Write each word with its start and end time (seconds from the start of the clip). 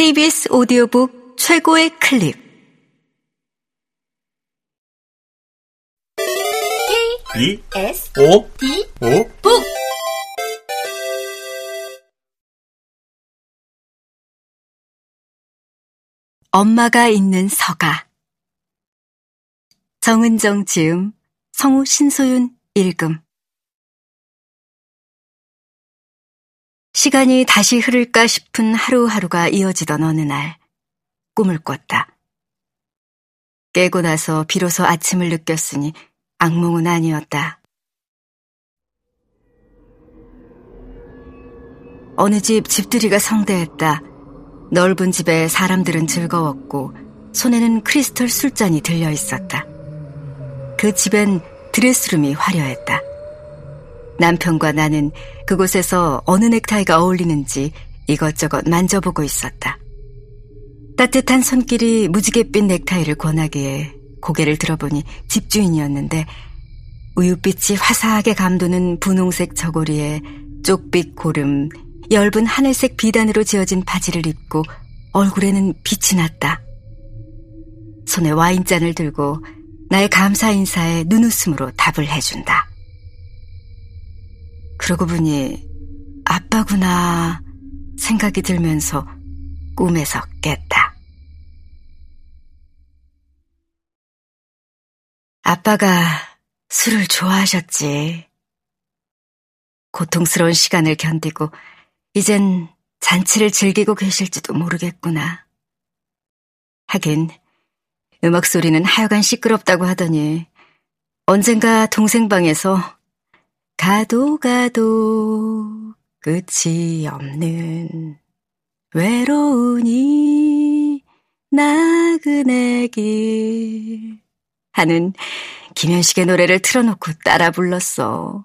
KBS 0.00 0.50
오디오북 0.50 1.36
최고의 1.36 1.90
클립. 1.98 2.34
B 7.34 7.62
S 7.76 8.10
O 8.18 8.50
D 8.56 8.86
O. 9.02 9.28
북 9.42 9.62
엄마가 16.50 17.08
있는 17.08 17.48
서가. 17.48 18.08
정은정 20.00 20.64
지음 20.64 21.12
성우 21.52 21.84
신소윤 21.84 22.56
읽음 22.74 23.20
시간이 27.02 27.46
다시 27.48 27.78
흐를까 27.78 28.26
싶은 28.26 28.74
하루하루가 28.74 29.48
이어지던 29.48 30.02
어느 30.02 30.20
날 30.20 30.58
꿈을 31.34 31.58
꿨다. 31.58 32.14
깨고 33.72 34.02
나서 34.02 34.44
비로소 34.46 34.84
아침을 34.84 35.30
느꼈으니 35.30 35.94
악몽은 36.36 36.86
아니었다. 36.86 37.62
어느 42.16 42.38
집 42.42 42.68
집들이가 42.68 43.18
성대했다. 43.18 44.02
넓은 44.70 45.10
집에 45.10 45.48
사람들은 45.48 46.06
즐거웠고 46.06 46.94
손에는 47.32 47.82
크리스털 47.82 48.28
술잔이 48.28 48.82
들려 48.82 49.10
있었다. 49.10 49.64
그 50.76 50.94
집엔 50.94 51.40
드레스룸이 51.72 52.34
화려했다. 52.34 52.99
남편과 54.20 54.72
나는 54.72 55.10
그곳에서 55.46 56.22
어느 56.26 56.44
넥타이가 56.44 57.02
어울리는지 57.02 57.72
이것저것 58.06 58.68
만져보고 58.68 59.22
있었다. 59.22 59.78
따뜻한 60.96 61.42
손길이 61.42 62.08
무지갯빛 62.08 62.64
넥타이를 62.66 63.14
권하기에 63.14 63.94
고개를 64.20 64.58
들어보니 64.58 65.02
집주인이었는데 65.28 66.26
우윳빛이 67.16 67.78
화사하게 67.78 68.34
감도는 68.34 69.00
분홍색 69.00 69.56
저고리에 69.56 70.20
쪽빛 70.62 71.16
고름, 71.16 71.70
엷은 72.10 72.44
하늘색 72.46 72.98
비단으로 72.98 73.44
지어진 73.44 73.82
바지를 73.84 74.26
입고 74.26 74.62
얼굴에는 75.12 75.74
빛이 75.82 76.20
났다. 76.20 76.60
손에 78.06 78.30
와인잔을 78.30 78.94
들고 78.94 79.42
나의 79.88 80.08
감사 80.08 80.50
인사에 80.50 81.04
눈웃음으로 81.06 81.72
답을 81.76 82.06
해준다. 82.06 82.69
그러고 84.90 85.06
보니 85.06 85.68
아빠구나 86.24 87.40
생각이 87.96 88.42
들면서 88.42 89.06
꿈에서 89.76 90.20
깼다. 90.42 90.96
아빠가 95.42 95.86
술을 96.70 97.06
좋아하셨지. 97.06 98.26
고통스러운 99.92 100.54
시간을 100.54 100.96
견디고 100.96 101.52
이젠 102.14 102.68
잔치를 102.98 103.52
즐기고 103.52 103.94
계실지도 103.94 104.54
모르겠구나. 104.54 105.46
하긴 106.88 107.30
음악 108.24 108.44
소리는 108.44 108.84
하여간 108.84 109.22
시끄럽다고 109.22 109.84
하더니 109.84 110.48
언젠가 111.26 111.86
동생 111.86 112.28
방에서 112.28 112.99
가도 113.80 114.36
가도 114.36 115.94
끝이 116.20 117.08
없는 117.08 118.18
외로우니 118.92 120.22
나그네 121.50 122.88
길 122.88 124.20
하는 124.72 125.14
김현식의 125.74 126.26
노래를 126.26 126.58
틀어놓고 126.58 127.12
따라 127.24 127.50
불렀어. 127.50 128.44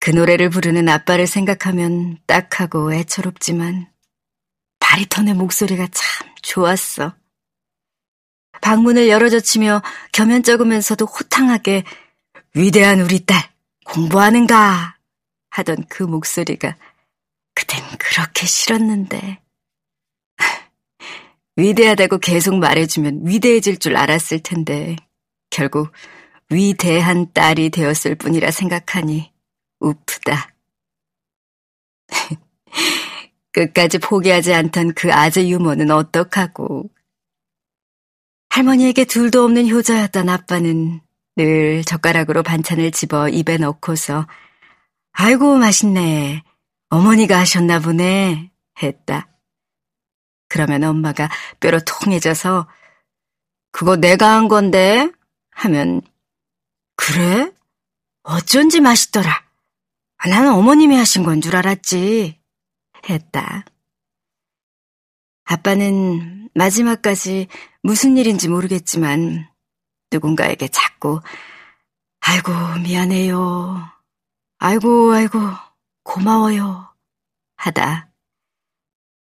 그 0.00 0.08
노래를 0.08 0.48
부르는 0.48 0.88
아빠를 0.88 1.26
생각하면 1.26 2.16
딱하고 2.26 2.94
애처롭지만 2.94 3.92
바리톤의 4.80 5.34
목소리가 5.34 5.86
참 5.92 6.28
좋았어. 6.40 7.14
방문을 8.62 9.10
열어젖히며 9.10 9.82
겸연쩍으면서도 10.12 11.04
호탕하게 11.04 11.84
위대한 12.54 13.02
우리 13.02 13.26
딸 13.26 13.57
공부하는가 13.88 14.96
하던 15.50 15.84
그 15.88 16.02
목소리가 16.02 16.76
그땐 17.54 17.82
그렇게 17.98 18.46
싫었는데 18.46 19.40
위대하다고 21.56 22.18
계속 22.18 22.56
말해주면 22.56 23.26
위대해질 23.26 23.78
줄 23.78 23.96
알았을 23.96 24.40
텐데 24.40 24.96
결국 25.50 25.90
위대한 26.50 27.32
딸이 27.32 27.70
되었을 27.70 28.14
뿐이라 28.14 28.50
생각하니 28.50 29.32
우프다. 29.80 30.54
끝까지 33.52 33.98
포기하지 33.98 34.54
않던 34.54 34.94
그 34.94 35.12
아재 35.12 35.48
유머는 35.48 35.90
어떡하고. 35.90 36.90
할머니에게 38.50 39.04
둘도 39.04 39.44
없는 39.44 39.68
효자였던 39.68 40.28
아빠는 40.28 41.00
늘 41.38 41.84
젓가락으로 41.84 42.42
반찬을 42.42 42.90
집어 42.90 43.28
입에 43.28 43.58
넣고서 43.58 44.26
아이고 45.12 45.56
맛있네. 45.56 46.42
어머니가 46.88 47.38
하셨나 47.38 47.78
보네. 47.78 48.50
했다. 48.82 49.28
그러면 50.48 50.82
엄마가 50.82 51.28
뼈로 51.60 51.78
통해져서 51.84 52.68
그거 53.70 53.94
내가 53.94 54.34
한 54.34 54.48
건데 54.48 55.12
하면 55.52 56.02
그래? 56.96 57.52
어쩐지 58.24 58.80
맛있더라. 58.80 59.30
아, 60.16 60.28
나는 60.28 60.50
어머님이 60.52 60.96
하신 60.96 61.22
건 61.22 61.40
줄 61.40 61.54
알았지. 61.54 62.36
했다. 63.08 63.64
아빠는 65.44 66.48
마지막까지 66.54 67.46
무슨 67.82 68.16
일인지 68.16 68.48
모르겠지만 68.48 69.48
누군가에게 70.10 70.68
자꾸 70.68 71.20
아이고 72.20 72.52
미안해요. 72.82 73.90
아이고 74.58 75.12
아이고 75.12 75.38
고마워요. 76.02 76.94
하다 77.56 78.10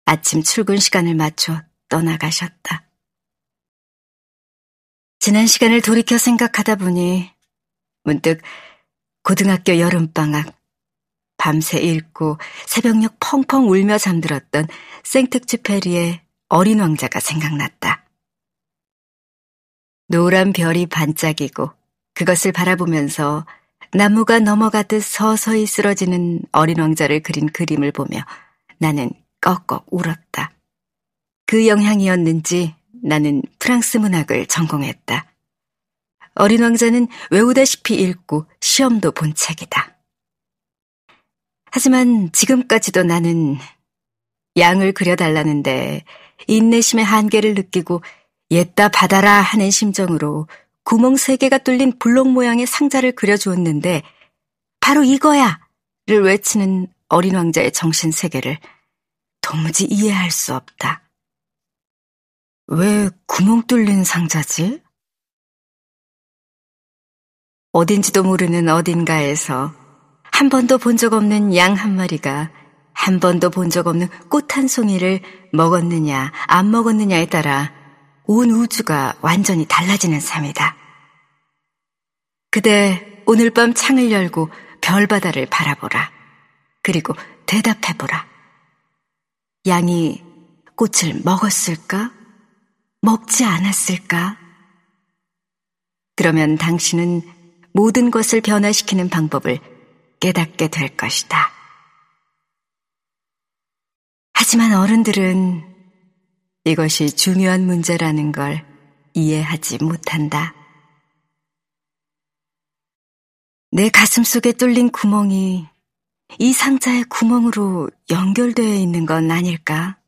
아침 0.05 0.43
출근 0.43 0.77
시간을 0.77 1.15
맞춰 1.15 1.61
떠나가셨다. 1.89 2.85
지난 5.19 5.47
시간을 5.47 5.81
돌이켜 5.81 6.17
생각하다 6.17 6.75
보니 6.75 7.31
문득 8.03 8.41
고등학교 9.23 9.79
여름방학 9.79 10.55
밤새 11.37 11.79
읽고 11.79 12.37
새벽녘 12.67 13.17
펑펑 13.19 13.69
울며 13.69 13.97
잠들었던 13.97 14.67
생특쥐페리의 15.03 16.21
어린 16.47 16.79
왕자가 16.79 17.19
생각났다. 17.19 18.04
노란 20.07 20.53
별이 20.53 20.85
반짝이고 20.85 21.71
그것을 22.13 22.51
바라보면서 22.51 23.45
나무가 23.91 24.39
넘어가듯 24.39 25.01
서서히 25.01 25.65
쓰러지는 25.65 26.41
어린 26.51 26.79
왕자를 26.79 27.21
그린 27.21 27.47
그림을 27.47 27.91
보며 27.91 28.19
나는 28.77 29.09
꺽꺽 29.41 29.85
울었다. 29.89 30.51
그 31.45 31.67
영향이었는지 31.67 32.75
나는 33.03 33.41
프랑스 33.59 33.97
문학을 33.97 34.47
전공했다. 34.47 35.25
어린 36.35 36.63
왕자는 36.63 37.07
외우다시피 37.31 37.95
읽고 37.95 38.45
시험도 38.59 39.11
본 39.11 39.33
책이다. 39.33 39.95
하지만 41.71 42.31
지금까지도 42.31 43.03
나는 43.03 43.57
양을 44.57 44.93
그려달라는데 44.93 46.03
인내심의 46.47 47.05
한계를 47.05 47.53
느끼고 47.53 48.01
옛다 48.51 48.89
받아라 48.89 49.41
하는 49.41 49.71
심정으로 49.71 50.47
구멍 50.83 51.15
세 51.15 51.35
개가 51.35 51.59
뚫린 51.59 51.97
블록 51.99 52.29
모양의 52.29 52.67
상자를 52.67 53.13
그려주었는데 53.13 54.03
바로 54.79 55.03
이거야! 55.03 55.59
를 56.07 56.21
외치는 56.21 56.87
어린 57.09 57.35
왕자의 57.35 57.71
정신 57.73 58.11
세계를 58.11 58.59
도무지 59.41 59.85
이해할 59.85 60.29
수 60.29 60.53
없다. 60.53 61.01
왜 62.67 63.09
구멍 63.25 63.63
뚫린 63.65 64.03
상자지? 64.03 64.83
어딘지도 67.71 68.23
모르는 68.23 68.69
어딘가에서 68.69 69.73
한 70.23 70.49
번도 70.49 70.77
본 70.77 70.95
적 70.97 71.13
없는 71.13 71.55
양 71.55 71.73
한 71.73 71.95
마리가 71.95 72.51
한 72.93 73.19
번도 73.19 73.49
본 73.49 73.69
적 73.69 73.87
없는 73.87 74.07
꽃 74.29 74.55
한 74.55 74.67
송이를 74.67 75.21
먹었느냐, 75.53 76.31
안 76.47 76.69
먹었느냐에 76.71 77.25
따라 77.25 77.73
온 78.27 78.51
우주가 78.51 79.15
완전히 79.21 79.65
달라지는 79.67 80.19
삶이다. 80.19 80.75
그대 82.51 83.21
오늘 83.25 83.49
밤 83.49 83.73
창을 83.73 84.11
열고 84.11 84.49
별바다를 84.81 85.47
바라보라. 85.47 86.11
그리고 86.81 87.13
대답해보라. 87.45 88.27
양이 89.67 90.23
꽃을 90.75 91.21
먹었을까? 91.23 92.11
먹지 93.01 93.45
않았을까? 93.45 94.37
그러면 96.15 96.57
당신은 96.57 97.21
모든 97.73 98.09
것을 98.09 98.41
변화시키는 98.41 99.09
방법을 99.09 99.59
깨닫게 100.19 100.69
될 100.69 100.95
것이다. 100.95 101.51
하지만 104.33 104.73
어른들은 104.73 105.74
이것이 106.65 107.11
중요한 107.11 107.65
문제라는 107.67 108.31
걸 108.31 108.65
이해하지 109.13 109.83
못한다. 109.83 110.55
내 113.71 113.89
가슴 113.89 114.23
속에 114.23 114.51
뚫린 114.51 114.89
구멍이 114.89 115.67
이 116.39 116.53
상자의 116.53 117.03
구멍으로 117.03 117.89
연결되어 118.09 118.73
있는 118.73 119.05
건 119.05 119.29
아닐까? 119.29 119.99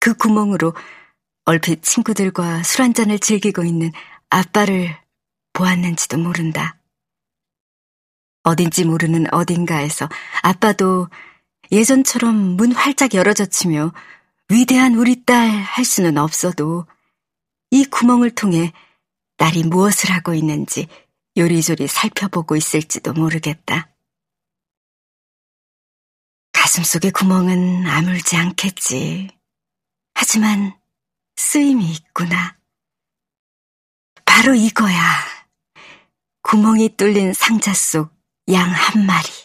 그 0.00 0.14
구멍으로 0.14 0.74
얼핏 1.44 1.82
친구들과 1.82 2.64
술 2.64 2.82
한잔을 2.82 3.20
즐기고 3.20 3.62
있는 3.62 3.92
아빠를 4.30 4.96
보았는지도 5.52 6.18
모른다. 6.18 6.78
어딘지 8.42 8.84
모르는 8.84 9.32
어딘가에서 9.32 10.08
아빠도 10.42 11.08
예전처럼 11.70 12.34
문 12.56 12.72
활짝 12.72 13.14
열어젖히며 13.14 13.92
위대한 14.50 14.94
우리 14.96 15.24
딸 15.24 15.48
할 15.50 15.84
수는 15.84 16.18
없어도 16.18 16.86
이 17.70 17.84
구멍을 17.84 18.34
통해 18.34 18.72
딸이 19.38 19.64
무엇을 19.64 20.10
하고 20.10 20.34
있는지 20.34 20.88
요리조리 21.36 21.88
살펴보고 21.88 22.56
있을지도 22.56 23.12
모르겠다. 23.14 23.90
가슴 26.52 26.84
속의 26.84 27.10
구멍은 27.12 27.86
아물지 27.86 28.36
않겠지. 28.36 29.28
하지만 30.14 30.78
쓰임이 31.36 31.90
있구나. 31.92 32.56
바로 34.24 34.54
이거야. 34.54 35.00
구멍이 36.42 36.96
뚫린 36.96 37.32
상자 37.34 37.74
속 37.74 38.14
양 38.48 38.70
한 38.70 39.06
마리. 39.06 39.43